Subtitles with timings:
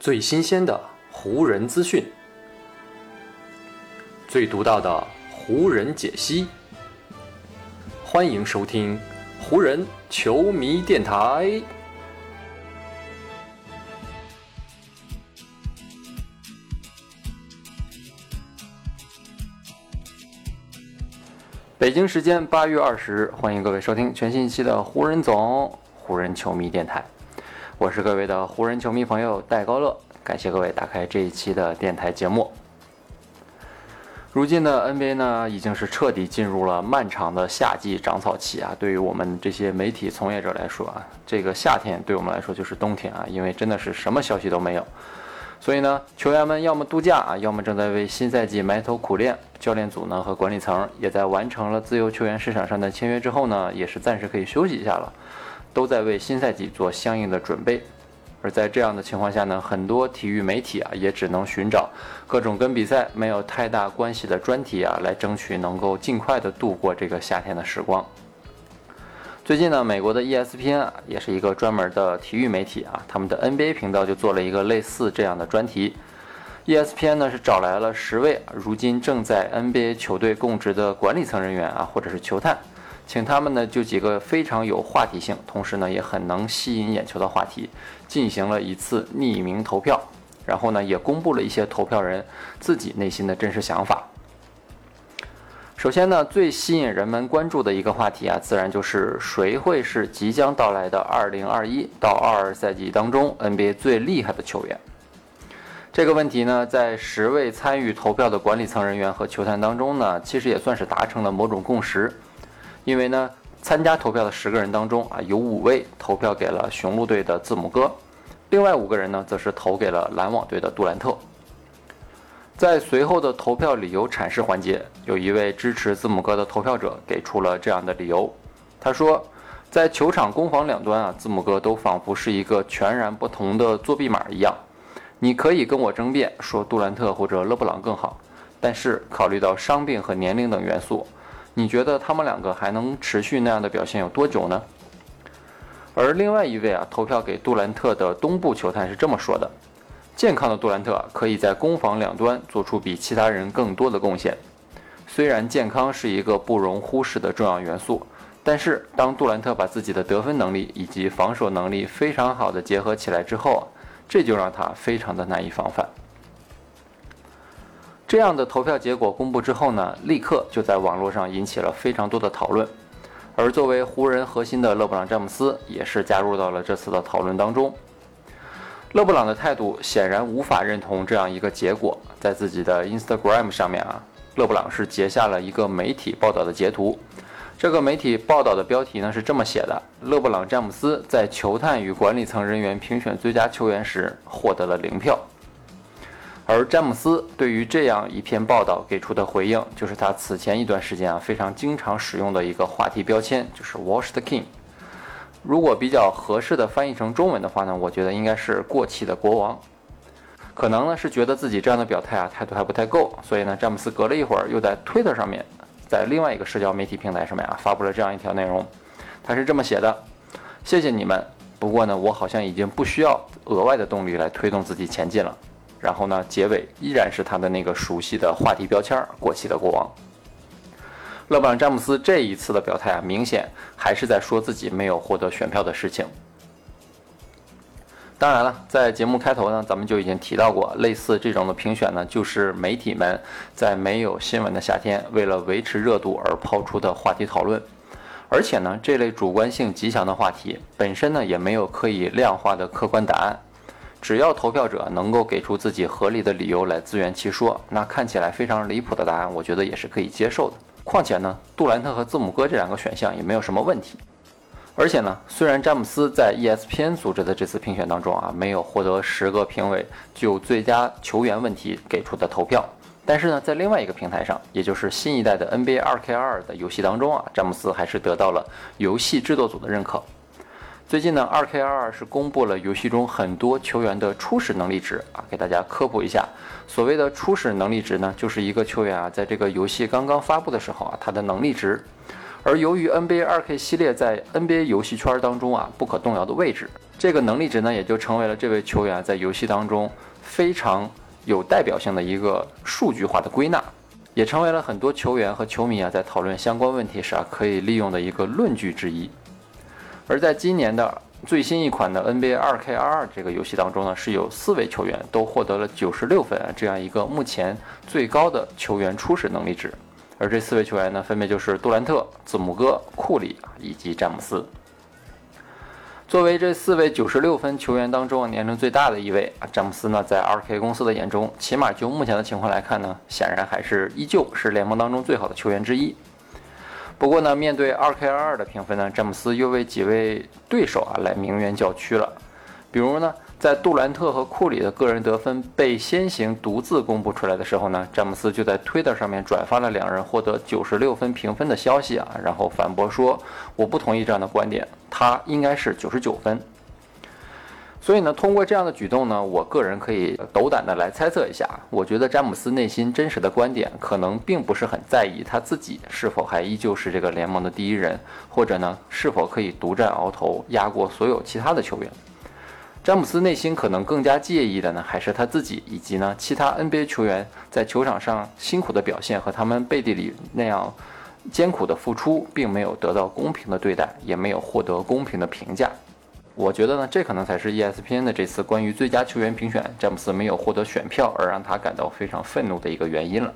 [0.00, 0.80] 最新鲜的
[1.12, 2.02] 湖人资讯，
[4.26, 6.46] 最独到的湖人解析，
[8.02, 8.98] 欢迎收听
[9.42, 11.60] 湖人球迷电台。
[21.76, 27.04] 北京时间八月二十日，欢迎各位收听全新一期的湖人总湖人球迷电台。
[27.80, 32.52] 我是各位的湖人球迷朋友戴高乐，感谢各位打开这一期的电台节目。
[34.34, 38.76] 如今的 NBA 呢，已经是彻底进入了漫长的夏季长草期啊。
[38.78, 44.86] 对于我们这些媒体从业者来说啊，这个夏天对我们来说就是冬天啊，因为真的是什么消息都没有。
[45.58, 49.34] 所以呢，球员们要么度假啊，要么正在为新赛季埋头苦练。
[49.58, 55.10] 教练组呢和管理层也在完成了自由球员市场上的签约之后呢，也是暂时可以休息一下了，
[55.72, 57.82] 都在为新赛季做相应的准备。
[58.42, 61.90] 而在这样的情况下呢，很多体育媒体啊也只能寻找
[62.26, 68.02] 各种跟比赛没有太大关系的专题啊，来争取能够尽快的度过这个夏天的时光。
[69.44, 75.94] 最近呢，美国的 ESPN 啊，也是一个专门的体育媒体啊，他们的 NBA 频道就做了一个类似这样的专题。
[76.66, 82.56] ESPN 呢是找来了十位如今正在 NBA 球队供职的管理层人员啊，或者是球探，
[83.10, 87.68] 请他们呢就几个非常有话题性，同时呢也很能吸引眼球的话题，
[88.06, 90.00] 进行了一次匿名投票，
[90.46, 92.24] 然后呢也公布了一些投票人
[92.60, 94.04] 自己内心的真实想法。
[95.76, 104.78] 首先呢，最吸引人们关注的一个话题啊，自然就是谁会是即将到来的2021到22赛季当中 NBA 最厉害的球员。
[105.92, 112.12] 这个问题呢，在十位参与投票的管理层人员和球探当中呢，其实也算是达成了某种共识。
[112.84, 113.30] 因为呢，
[113.62, 117.90] 参加投票的十个人当中啊，有五位投票给了雄鹿队的字母哥，
[118.50, 121.16] 另外五个人呢，则是投给了篮网队的杜兰特。
[122.56, 128.30] 在随后的投票理由阐释环节，有一位支持字母哥的投票者给出了这样的理由。
[128.78, 129.24] 他说，
[129.70, 134.54] 在球场攻防两端啊，字母哥都仿佛是一个全然不同的作弊码一样。
[135.18, 138.18] 你可以跟我争辩说杜兰特或者勒布朗更好，
[138.60, 141.06] 但是考虑到伤病和年龄等元素，
[141.54, 144.62] 你觉得他们两个还能持续那样的表现有多久呢？
[145.94, 149.50] 而另外一位啊，投票给杜兰特的东部球探是这么说的。
[150.14, 154.36] 健康的杜兰特可以在攻防两端做出比其他人更多的贡献。
[155.06, 158.06] 虽然健康是一个不容忽视的重要元素，
[158.44, 163.66] 但是当杜兰特把自己的得分能力以及防守能力非常好的结合起来之后，
[164.08, 165.88] 这就让他非常的难以防范。
[168.10, 172.66] 这样的投票结果公布之后呢，立刻就在网络上引起了非常多的讨论。
[173.36, 177.72] 而作为湖人核心的勒布朗·詹姆斯也是加入到了这次的讨论当中。
[178.94, 184.02] 勒布朗的态度显然无法认同这样一个结果，在自己的 Instagram 上面啊，
[184.34, 186.98] 勒布朗是截下了一个媒体报道的截图。
[187.56, 195.16] 这个媒体报道的标题呢是这么写的：勒布朗·詹姆斯在球探与管理层人员评选最佳球员时获得了零票。
[196.52, 204.42] 而詹姆斯对于这样一篇报道给出的回应，就是他此前一段时间啊非常经常使用的一个话题标签，就是 washed King。
[205.44, 209.56] 如果比较合适的翻译成中文的话呢，我觉得应该是过气的国王。
[210.52, 215.44] 可能呢是觉得自己这样的表态啊态度还不太够，所以呢詹姆斯隔了一会儿又在 Twitter 上面，
[215.88, 218.66] 在另外一个社交媒体平台上面啊发布了这样一条内容。
[219.22, 219.96] 他是这么写的：
[220.64, 221.24] 谢谢你们，
[221.60, 225.36] 不过呢我好像已经不需要额外的动力来推动自己前进了。
[225.80, 229.90] 然后呢结尾依然是他的那个熟悉的话题标签——过气的国王。
[231.28, 236.04] 勒布朗·詹姆斯这一次的表态啊，明显还是在说自己没有获得选票的事情。
[238.18, 243.18] 当然了，在节目开头呢，咱们就已经提到过，类似这种的评选呢，就是媒体们
[243.54, 247.62] 在没有新闻的夏天，为了维持热度而抛出的话题讨论。
[248.28, 253.38] 而且呢，这类主观性极强的话题本身呢，也没有可以量化的客观答案。
[254.00, 260.56] 只要投票者能够给出自己合理的理由来自圆其说，那看起来非常离谱的答案，我觉得也是可以接受的。
[260.82, 263.98] 况且呢，杜兰特和字母哥这两个选项也没有什么问题。
[264.74, 272.64] 而且呢，虽然詹姆斯在 ESPN 组织的这次评选当中啊，没有获得十个评委就最佳球员问题给出的投票，
[273.04, 278.42] 但是呢，在另外一个平台上，也就是新一代的 NBA 2K2 的游戏当中啊，詹姆斯还是得到了
[278.78, 280.02] 游戏制作组的认可。
[280.90, 286.28] 最近呢，2K22 是公布了游戏中很多球员的初始能力值啊，给大家科普一下。
[286.66, 291.80] 所谓的初始能力值呢，就是一个球员啊，在这个游戏刚刚发布的时候啊，他的能力值。
[292.42, 299.88] 而由于 NBA 2K 系列在 NBA 游戏圈当中啊不可动摇的位置，这个能力值呢，也就成为了这位球员在游戏当中
[300.22, 300.90] 非常
[301.24, 303.62] 有代表性的一个数据化的归纳，
[304.14, 309.08] 也成为了很多球员和球迷啊在讨论相关问题时啊可以利用的一个论据之一。
[310.10, 319.72] 而在今年的最新一款的 NBA 2K22 这个游戏当中呢，是有四位球员都获得了九十六分这样一个目前最高的球员初始能力值。
[320.18, 324.44] 而这四位球员呢，分别就是杜兰特、字母哥、库里以及詹姆斯。
[326.08, 335.94] 作为这四位九十六分球员当中年龄最大的一位啊，詹姆斯呢，在 2K 公司的眼中，起码就目前的情况来看呢，显然还是依旧是联盟当中最好的球员之一。
[337.00, 342.06] 不过呢，面对 2K22 的评分呢，詹姆斯又为几位对手啊来鸣冤叫屈了，
[342.70, 343.12] 比如呢。
[343.40, 353.18] 在杜兰特和库里的个人得分被先行独自公布出来的时候呢，詹姆斯就在推特上面转发了两人获得九十六分评分的消息啊，然后反驳说
[353.56, 356.38] 我不同意这样的观点，他应该是九十九分。
[357.82, 367.98] 所以呢，通过这样的举动呢，我个人可以斗胆的来猜测一下，我觉得詹姆斯内心真实的观点可能并不是很在意他自己是否还依旧是这个联盟的第一人，
[368.28, 371.90] 或者呢是否可以独占鳌头压过所有其他的球员。
[372.84, 380.72] 詹姆斯内心可能更加介意的呢，还是他自己以及呢其他 NBA 球员在球场上辛苦的表现和他们背地里那样
[381.32, 385.70] 艰苦的付出，并没有得到公平的对待，也没有获得公平的评价。
[386.40, 393.30] 我觉得呢，这可能才是 ESPN 的这次关于最佳球员评选，詹姆斯没有获得选票而让他感到非常愤怒的一个原因了。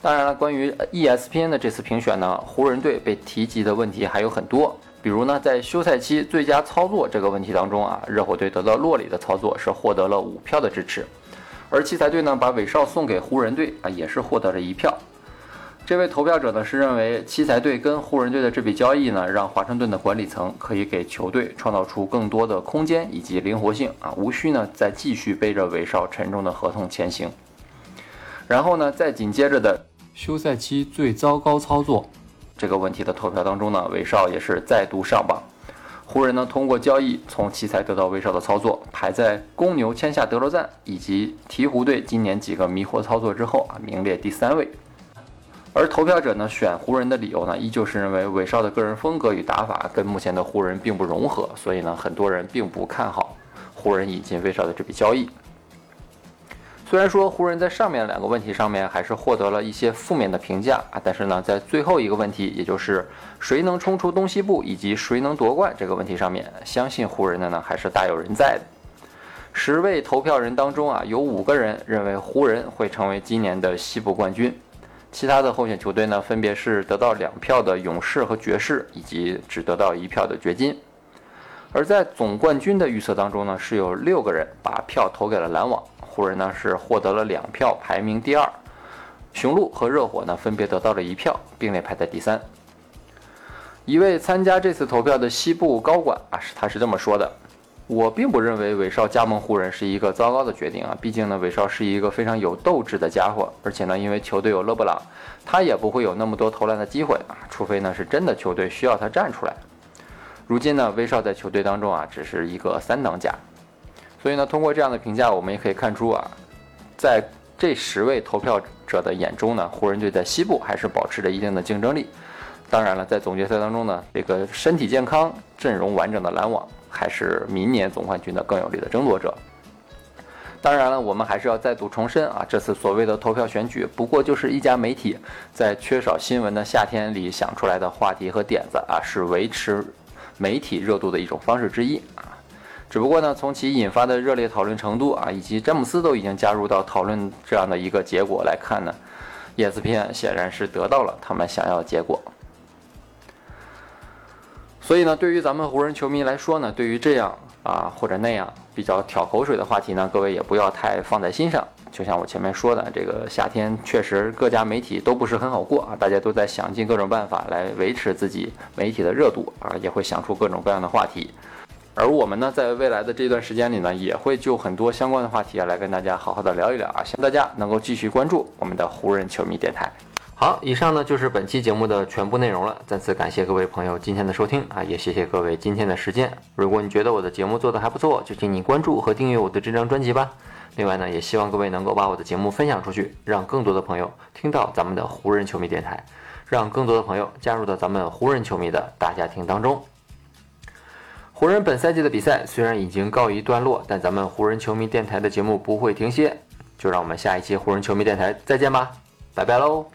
[0.00, 4.78] 当然了，关于 ESPN 的这次评选呢，湖人队被提及的问题还有很多。
[5.02, 11.04] 比如呢，在休赛期最佳操作这个问题当中啊，热火队得到洛里的操作是获得了五票的支持，
[11.68, 14.96] 而奇才队呢把韦少送给湖人队啊，也是获得了一票。
[15.84, 27.28] 这位投票者呢是认为奇才队跟湖人队的这笔交易呢，让华盛顿的管理层可以给球队创造出更多的空间以及灵活性啊，无需呢再继续背着韦少沉重的合同前行。
[28.46, 29.84] 然后呢，在紧接着的
[30.14, 32.08] 休赛期最糟糕操作。
[32.56, 35.42] 这个问题的投票当中呢，韦少也是再度上榜。
[36.06, 44.70] 湖人呢通过交易从奇才得到威少的操作，排在公牛签下德罗赞以及鹈鹕队今年几个迷惑操作之后啊，名列第三位。
[45.74, 53.34] 而投票者呢选湖人的理由呢，依旧是认为威少的个人风格与打法跟目前的湖人并不融合，所以呢很多人并不看好
[53.74, 55.28] 湖人引进威少的这笔交易。
[56.90, 63.08] 虽然说湖人在上面两个问题上面还是获得了一些负面的评价啊，但是呢，在最后一个问题，也就是
[63.40, 68.60] 谁能冲出东西部以及谁能夺冠这个问题上面，相信湖人的呢还是大有人在的。
[69.54, 74.54] 十位投票人当中啊，有五个人认为湖人会成为今年的西部冠军，
[75.12, 80.76] 其他的候选球队呢，分别是得到两票的勇士和爵士，以及只得到一票的掘金。
[81.70, 85.82] 而在总冠军的预测当中呢，是有六个人把票投给了篮网。
[86.00, 88.44] 湖人呢是获得了两票，排名第二；
[89.32, 92.40] 雄鹿和热火呢分别得到了一票，并列排在第三。
[93.84, 97.30] 一位参加这次投票的西部高管啊，是他是这么说的
[97.92, 104.98] ：“我并不认为韦少加盟湖人是一个糟糕的决定啊，毕竟呢，韦少是一个非常有斗志的家伙，而且呢，因为球队有勒布朗，
[105.44, 109.54] 他也不会有那么多投篮的机会啊，除非呢是真的球队需要他站出来。
[110.46, 113.30] 如今呢，威少在球队当中啊，只是一个三等甲。”
[114.22, 116.30] 所以呢，通过这样的评价，我们也可以看出啊，
[116.96, 117.22] 在
[117.58, 122.08] 这十位投票者的眼中呢，湖人队在西部还是保持着一定的竞争力。
[122.70, 129.34] 当然了，在总决赛当中呢，这个身体健康、阵容完整的篮网还是明年总冠军的更有力的争夺者。
[130.60, 135.18] 当然了，我们还是要再度重申啊，这次所谓的投票选举，不过就是一家媒体
[135.52, 139.84] 在缺少新闻的夏天里想出来的话题和点子啊，是维持
[140.38, 142.38] 媒体热度的一种方式之一啊。
[142.88, 148.94] 只不过呢，从其引发的热烈讨论程度啊，以及詹姆斯都已经加入到讨论这样的一个结果来看呢
[149.56, 152.22] ，ESPN 显然是得到了他们想要的结果。
[154.92, 161.66] 所以呢，对于咱们湖人球迷来说呢，对于这样啊或者那样比较挑口水的话题呢，各位也不要太放在心上。
[161.90, 171.30] 就像我前面说的，这个夏天确实各家媒体都不是很好过啊，大家都在想尽各种办法来维持自己媒体的热度啊，也会想出各种各样的话题。
[171.94, 179.90] 而我们呢，在未来的这段时间里呢，也会就很多相关的话题啊，来跟大家好好的聊一聊啊，希望大家能够继续关注我们的湖人球迷电台。
[180.42, 182.76] 好，以上呢就是本期节目的全部内容了。
[182.84, 186.36] 再次感谢各位朋友今天的收听啊，也谢谢各位今天的时间。
[186.56, 190.32] 如果你觉得我的节目做得还不错，就请你关注和订阅我的这张专辑吧。
[190.74, 196.04] 另外呢，也希望各位能够把我的节目分享出去，让更多的朋友听到咱们的湖人球迷电台，
[196.48, 199.80] 让更多的朋友加入到咱们湖人球迷的大家庭当中。
[201.32, 206.36] 湖人本赛季的比赛虽然已经告一段落，但咱们湖人球迷电台的节目不会停歇，
[206.76, 208.90] 就让我们下一期湖人球迷电台再见吧，
[209.36, 209.86] 拜拜喽。